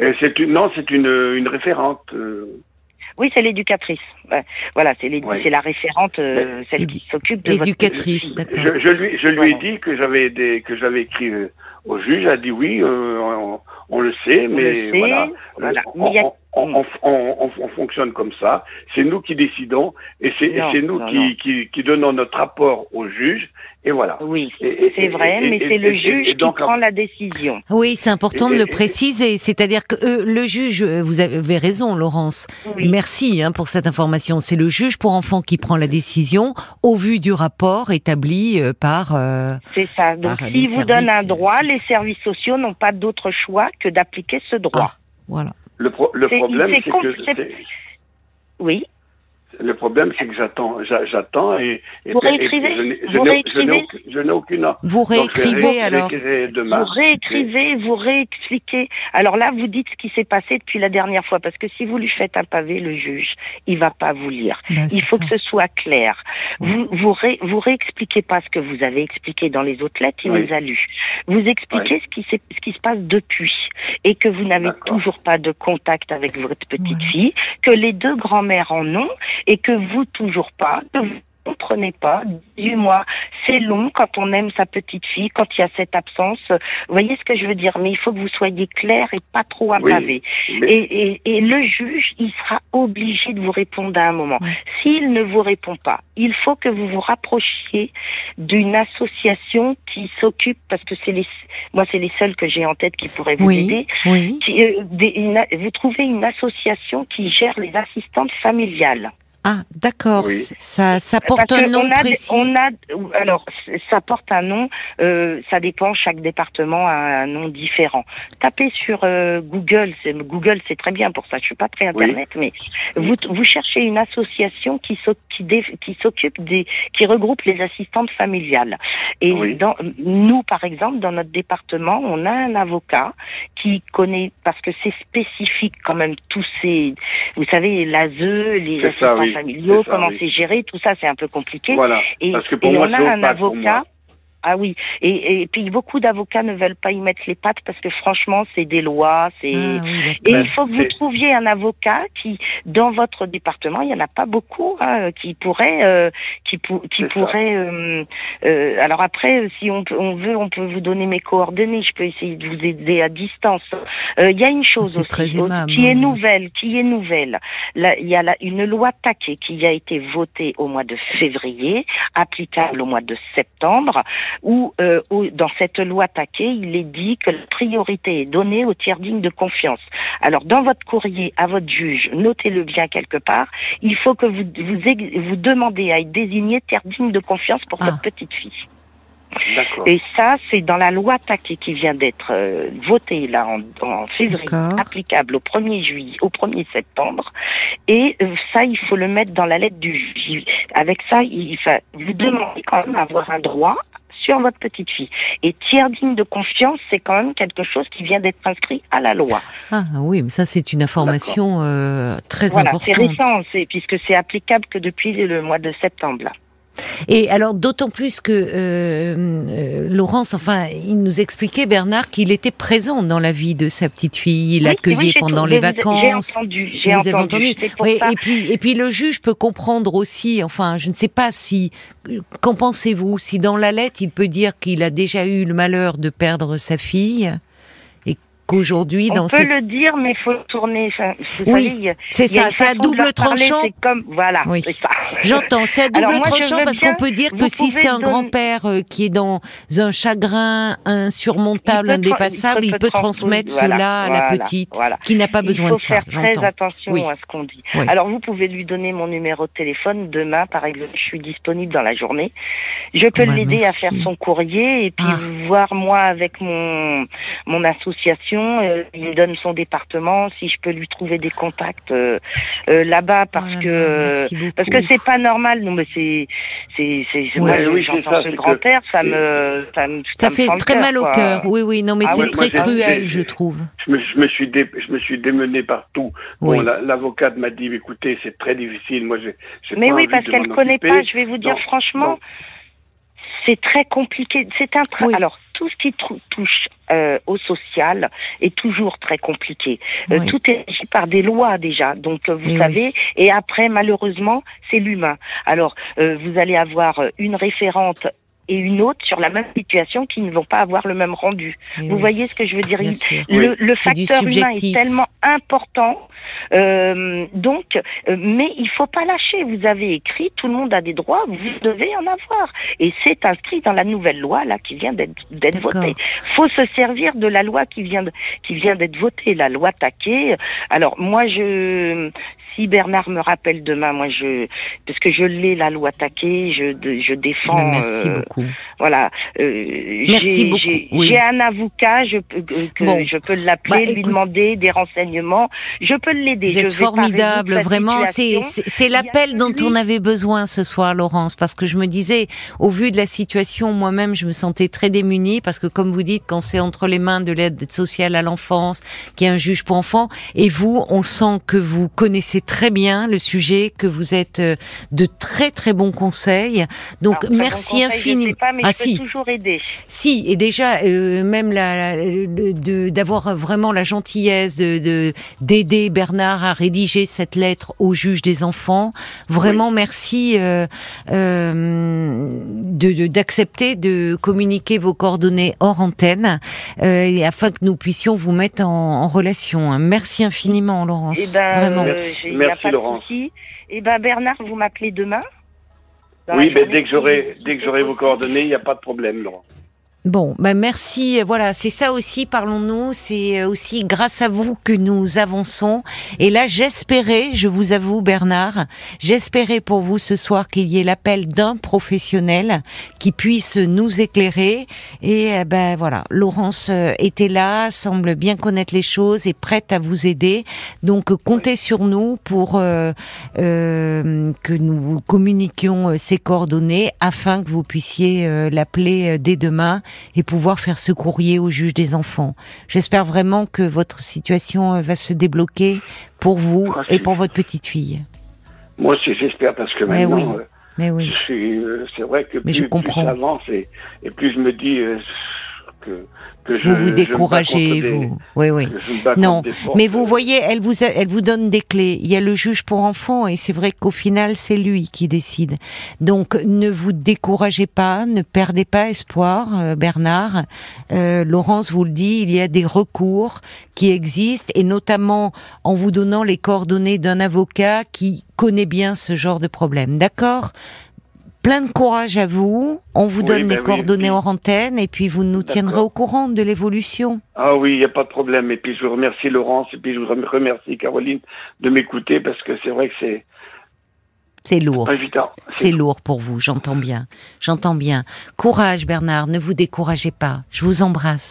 [0.00, 2.02] Euh, c'est une non, c'est une une référente.
[2.14, 2.46] euh,
[3.18, 4.00] Oui, c'est l'éducatrice.
[4.74, 5.08] Voilà, c'est
[5.50, 8.62] la référente, euh, celle qui s'occupe de votre Éducatrice, petite fille.
[8.62, 8.80] d'accord.
[8.80, 11.52] Je, je lui, je lui ai dit que j'avais des, que j'avais écrit euh,
[11.86, 12.22] au juge.
[12.24, 15.82] Elle a dit oui, euh, on, on le sait, On mais sait, voilà, voilà.
[15.94, 18.64] On, a- on- on- on- on- on- on fonctionne comme ça.
[18.94, 20.48] C'est nous qui décidons et c'est,
[20.82, 21.34] nous non, qui, non.
[21.42, 23.48] qui, qui donnons notre rapport au juge.
[23.84, 24.16] Et voilà.
[24.22, 27.60] Oui, c'est vrai, et- mais c'est le et- juge et donc, qui prend la décision.
[27.68, 29.38] Oui, c'est important Et- de le préciser.
[29.38, 32.46] C'est-à-dire que euh, le juge, euh, vous avez raison, Laurence.
[32.76, 32.86] Oui.
[32.88, 34.38] Merci hein, pour cette information.
[34.38, 38.72] C'est le juge pour enfants qui prend la décision au vu du rapport établi euh,
[38.72, 39.16] par.
[39.16, 40.14] euh, C'est ça.
[40.14, 41.58] Donc, s'il vous donne un droit.
[41.72, 44.92] Les services sociaux n'ont pas d'autre choix que d'appliquer ce droit.
[44.94, 44.96] Ah,
[45.28, 45.50] voilà.
[45.78, 47.52] Le, pro- le C'est- problème, c'est que
[48.60, 48.84] Oui.
[49.60, 53.18] Le problème, c'est que j'attends, j'a- j'attends et, et, Vous et réécrivez je n'ai- je
[53.18, 53.42] aucune-
[54.12, 54.68] je n'ai aucune.
[54.82, 56.08] Vous Donc, je réécrivez ré- alors.
[56.08, 56.78] demain.
[56.84, 58.88] Vous réécrivez, vous réexpliquez.
[59.12, 61.84] Alors là, vous dites ce qui s'est passé depuis la dernière fois, parce que si
[61.84, 63.32] vous lui faites un pavé, le juge,
[63.66, 64.60] il va pas vous lire.
[64.70, 65.24] Ben, Il faut ça.
[65.24, 66.22] que ce soit clair.
[66.60, 70.18] Vous vous, ré- vous réexpliquez pas ce que vous avez expliqué dans les autres lettres,
[70.24, 70.46] il Oui.
[70.46, 70.86] les a lus.
[71.26, 73.52] Vous expliquez ce qui s'est- ce qui se passe depuis
[74.04, 77.06] et que vous n'avez toujours pas de contact avec votre petite Voilà.
[77.10, 79.08] fille, que les deux grands-mères en ont
[79.46, 82.22] et que vous toujours pas, que vous comprenez pas.
[82.56, 83.04] Dis-moi,
[83.46, 86.38] c'est long quand on aime sa petite fille, quand il y a cette absence.
[86.48, 86.56] Vous
[86.94, 89.42] voyez ce que je veux dire Mais il faut que vous soyez clair et pas
[89.42, 89.90] trop à Oui.
[89.90, 90.22] pavé.
[90.60, 94.38] Mais- Et, et, et le juge, il sera obligé de vous répondre à un moment.
[94.82, 97.90] S'il ne vous répond pas, il faut que vous vous rapprochiez
[98.38, 101.26] d'une association qui s'occupe, parce que c'est les,
[101.72, 103.86] moi c'est les seuls que j'ai en tête qui pourraient vous aider.
[104.06, 104.38] Oui, oui.
[104.44, 109.10] Qui, euh, des- une- vous trouvez une association qui gère les assistantes familiales.
[109.44, 110.24] Ah, d'accord.
[110.26, 110.34] Oui.
[110.58, 112.30] Ça, ça porte Parce un nom on a, précis.
[112.32, 112.68] on a,
[113.20, 113.44] alors,
[113.90, 114.68] ça porte un nom.
[115.00, 115.94] euh, ça dépend.
[115.94, 118.04] Chaque département a un nom différent.
[118.40, 119.94] Tapez sur euh, Google.
[120.02, 121.38] c'est- Google, c'est très bien pour ça.
[121.38, 122.52] Je suis pas très internet, mais
[122.94, 126.64] vous, vous cherchez une association qui s'oc- qui, dé- qui s'occupe des,
[126.96, 128.78] qui regroupe les assistantes familiales.
[129.20, 129.56] Et Oui.
[129.56, 133.12] dans, nous, par exemple, dans notre département, on a un avocat
[133.60, 136.94] qui connaît parce que c'est spécifique quand même tous ces,
[137.36, 139.54] vous savez, l'ASE, les C'est ça, assistants oui.
[139.54, 141.74] familiaux, comment c'est géré, tout ça, c'est un peu compliqué.
[141.74, 142.00] Voilà.
[142.20, 143.84] Et, Parce que pour et moi, on a un avocat.
[144.42, 147.78] Ah oui, et, et puis beaucoup d'avocats ne veulent pas y mettre les pattes parce
[147.80, 151.46] que franchement, c'est des lois, c'est Ah oui, et il faut que vous trouviez un
[151.46, 156.10] avocat qui, dans votre département, il y en a pas beaucoup, hein, qui pourrait, euh,
[156.44, 157.54] qui, pour- qui pourrait.
[157.56, 158.04] euh,
[158.44, 161.82] euh, alors après, si on, peut- on veut, on peut vous donner mes coordonnées.
[161.82, 163.62] Je peux essayer de vous aider à distance.
[164.18, 166.00] Euh, Il y a une chose C'est aussi très au- aimable, qui est oui.
[166.00, 167.38] nouvelle, qui est nouvelle.
[167.74, 170.96] Là, il y a la- une loi taquée qui a été votée au mois de
[171.18, 174.02] février, applicable au mois de septembre,
[174.42, 178.64] où euh, où- dans cette loi taquée, il est dit que la priorité est donnée
[178.64, 179.80] aux tiers dignes de confiance.
[180.20, 183.46] Alors, dans votre courrier à votre juge, notez-le bien quelque part,
[183.82, 187.62] il faut que vous vous, ex- vous demandez à être désigné tiers digne de confiance
[187.68, 187.86] pour Ah.
[187.86, 188.52] votre petite fille.
[189.56, 189.88] D'accord.
[189.88, 194.06] Et ça, c'est dans la loi taquée qui vient d'être euh, votée là en, en
[194.08, 194.78] février, D'accord.
[194.78, 197.32] applicable au 1er juillet, au 1er septembre.
[197.88, 200.44] Et euh, ça, il faut le mettre dans la lettre du juge.
[200.74, 201.56] Avec ça, il,
[201.94, 203.76] vous demandez quand même avoir un droit
[204.22, 205.10] sur votre petite fille.
[205.42, 209.00] Et tiers digne de confiance, c'est quand même quelque chose qui vient d'être inscrit à
[209.00, 209.40] la loi.
[209.70, 213.16] Ah oui, mais ça c'est une information euh, très voilà, c'est importante.
[213.18, 216.24] récent, c'est puisque c'est applicable que depuis le mois de septembre.
[216.24, 216.32] Là.
[217.08, 222.50] Et alors d'autant plus que euh, euh, Laurence, enfin, il nous expliquait Bernard qu'il était
[222.50, 225.58] présent dans la vie de sa petite fille, il Oui, l'accueillait oui, pendant tout- les
[225.58, 226.28] vacances.
[226.28, 227.14] J'ai entendu, j'ai entendu.
[227.14, 230.42] entendu Oui, et puis et puis le juge peut comprendre aussi.
[230.42, 231.70] Enfin, je ne sais pas si
[232.40, 233.18] qu'en pensez-vous?
[233.18, 236.56] Si dans la lettre il peut dire qu'il a déjà eu le malheur de perdre
[236.56, 237.32] sa fille?
[238.56, 240.92] Qu'aujourd'hui On dans peut cette le dire, mais il faut tourner.
[241.46, 243.60] Oui, il c'est il ça, c'est à double tranchant.
[243.62, 244.62] C'est comme voilà, Oui.
[245.22, 247.88] J'entends, c'est à double Alors, moi, je tranchant parce qu'on peut dire que si c'est
[247.88, 249.40] un grand-père euh, qui est dans
[249.78, 254.96] un chagrin insurmontable, Il indépassable, il peut, trans- transmettre voilà, cela à la petite voilà.
[255.04, 256.00] qui n'a pas Il besoin faut de ça.
[256.02, 257.02] faire très attention Oui.
[257.02, 257.62] à ce qu'on dit.
[257.74, 257.84] Oui.
[257.88, 260.90] Alors vous pouvez lui donner mon numéro de téléphone demain, par exemple.
[260.94, 262.32] Je suis disponible dans la journée.
[262.94, 265.16] Je peux l'aider à faire son courrier et puis Ah.
[265.46, 267.06] voir moi avec mon
[267.46, 268.41] mon association.
[268.62, 272.18] Euh, il me donne son département si je peux lui trouver des contacts euh,
[272.68, 275.62] euh, là-bas parce Oh que parce que c'est pas normal.
[275.62, 276.26] Non mais c'est
[276.76, 277.40] c'est c'est Oui.
[277.40, 280.76] moi Oui, j'entends ça, ce que- grand-père, ça me ça me Ça me fait très
[280.80, 281.42] mal au cœur.
[281.44, 283.58] Oui, oui, non, mais Ah c'est oui, très moi, cruel, je trouve.
[283.86, 286.12] Je me, je me suis dé- je me suis démené partout.
[286.40, 286.58] Oui.
[286.58, 289.06] Bon, la- l'avocate m'a dit, écoutez, c'est très difficile.
[289.06, 289.34] Moi, j'ai.
[289.68, 291.02] j'ai Mais pas oui, envie parce qu'elle connaît pas.
[291.02, 292.18] Je vais vous dire Non, franchement, non.
[293.46, 294.46] c'est très compliqué.
[294.58, 295.14] C'est un tra- Oui.
[295.14, 295.92] alors tout ce qui
[296.30, 298.10] touche euh, au social
[298.40, 299.78] est toujours très compliqué.
[300.10, 302.86] Euh, tout est régi par des lois déjà, donc euh, vous Eh savez.
[302.86, 302.92] oui.
[303.16, 305.16] Et après, malheureusement, c'est l'humain.
[305.46, 308.06] Alors euh, vous allez avoir une référente
[308.48, 311.56] et une autre sur la même situation qui ne vont pas avoir le même rendu.
[311.78, 312.90] Eh Vous oui, voyez ce que je veux dire bien
[313.28, 316.08] Il- le, facteur humain est tellement important.
[316.52, 319.44] Euh, donc, euh, mais il faut pas lâcher.
[319.44, 322.52] Vous avez écrit, tout le monde a des droits, vous devez en avoir.
[322.80, 325.94] Et c'est inscrit dans la nouvelle loi là qui vient d'être votée.
[326.22, 329.72] Faut se servir de la loi qui vient de, qui vient d'être votée, la loi
[329.72, 330.36] taquée.
[330.68, 332.10] Alors moi, je
[332.54, 334.46] si Bernard me rappelle demain, moi je
[334.86, 336.72] parce que je l'ai la loi taquée, je
[337.06, 337.64] je défends.
[337.70, 338.44] Merci euh, beaucoup.
[338.78, 339.10] voilà.
[339.40, 341.16] Euh, Merci j'ai- beaucoup, J'ai oui.
[341.16, 342.42] un avocat, je peux,
[342.74, 343.04] que, Bon.
[343.04, 345.48] je peux l'appeler, Bah, lui demander des renseignements.
[345.80, 346.48] Je peux l'aider.
[346.48, 348.00] Vous êtes formidable, vraiment.
[348.12, 349.62] C'est l'appel dont lui.
[349.64, 352.26] on avait besoin ce soir, Laurence, parce que je me disais,
[352.58, 356.02] au vu de la situation, moi-même, je me sentais très démunie, parce que comme vous
[356.02, 358.80] dites, quand c'est entre les mains de l'aide sociale à l'enfance,
[359.16, 363.06] qui est un juge pour enfants, et vous, on sent que vous connaissez très bien
[363.06, 364.56] le sujet, que vous êtes euh,
[364.92, 366.66] de très très bons conseils.
[367.00, 368.22] Donc Alors, très bon merci conseil, infiniment.
[368.24, 369.60] Je sais pas, mais ah je peux si, toujours aider.
[369.88, 376.44] si, et déjà, euh, même la, la- d'avoir vraiment la gentillesse de de- d'aider Bernard
[376.44, 378.92] à rédiger cette lettre au juge des enfants.
[379.28, 380.66] Vraiment, merci euh,
[381.10, 382.28] euh,
[382.64, 386.40] de d'accepter de, communiquer vos coordonnées hors antenne,
[386.82, 389.72] euh, et afin que nous puissions vous mettre en, en relation.
[389.72, 389.78] hein.
[389.78, 391.18] Merci infiniment, Laurence.
[391.20, 391.84] Eh ben, Vraiment.
[392.32, 393.32] Il y a de souci.
[393.68, 395.20] Eh ben, Bernard, vous m'appelez demain.
[396.28, 398.74] Oui, mais journée, dès que j'aurai dès que j'aurai vos coordonnées, il n'y a pas
[398.74, 399.44] de problème, Laurent.
[400.04, 401.22] Bon, ben merci.
[401.22, 402.92] Voilà, c'est ça aussi, parlons-nous.
[402.92, 405.84] C'est aussi grâce à vous que nous avançons.
[406.18, 408.66] Et là, j'espérais, je vous avoue, Bernard,
[408.98, 412.64] j'espérais pour vous ce soir qu'il y ait l'appel d'un professionnel
[412.98, 414.66] qui puisse nous éclairer.
[415.02, 419.70] Et eh ben voilà, Laurence euh, était là, semble bien connaître les choses et prête
[419.70, 420.44] à vous aider.
[420.82, 422.92] Donc, euh, comptez sur nous pour euh,
[423.38, 429.36] euh, que nous communiquions euh, ces coordonnées afin que vous puissiez euh, l'appeler euh, dès
[429.36, 429.80] demain
[430.16, 432.34] et pouvoir faire ce courrier au juge des enfants.
[432.68, 435.80] J'espère vraiment que votre situation euh, va se débloquer
[436.20, 438.00] pour vous Ah, et pour votre petite fille.
[438.78, 440.40] Moi aussi, j'espère parce que Mais maintenant, oui.
[440.40, 440.44] euh,
[440.78, 441.12] Mais oui.
[441.30, 443.02] euh, c'est vrai que Mais plus, je comprends.
[443.02, 443.68] plus ça avance et,
[444.02, 444.98] et plus je me dis euh,
[445.82, 446.06] que,
[446.44, 448.18] que je Vous vous découragez, des- vous.
[448.36, 448.68] Oui, oui.
[449.16, 449.42] Non,
[449.74, 451.98] Mais vous voyez, elle vous, a- elle vous donne des clés.
[452.00, 455.08] Il y a le juge pour enfants et c'est vrai qu'au final, c'est lui qui
[455.08, 455.56] décide.
[456.00, 460.44] Donc, ne vous découragez pas, ne perdez pas espoir, euh, Bernard.
[460.92, 463.40] Euh, Laurence vous le dit, il y a des recours
[463.74, 465.32] qui existent et notamment
[465.64, 469.98] en vous donnant les coordonnées d'un avocat qui connaît bien ce genre de problème.
[469.98, 470.52] D'accord?
[471.42, 472.80] Plein de courage à vous.
[472.94, 474.16] On vous Oui, donne ben les oui, coordonnées oui.
[474.16, 477.20] hors antenne et puis vous nous tiendrez au courant de l'évolution.
[477.34, 478.50] Ah oui, il n'y a pas de problème.
[478.52, 481.20] Et puis je vous remercie Laurence et puis je vous remercie Caroline
[481.60, 483.24] de m'écouter parce que c'est vrai que c'est
[484.44, 484.88] C'est lourd.
[485.48, 487.06] C'est lourd pour vous, j'entends bien.
[487.40, 488.04] J'entends bien.
[488.36, 490.42] Courage Bernard, ne vous découragez pas.
[490.50, 491.30] Je vous embrasse.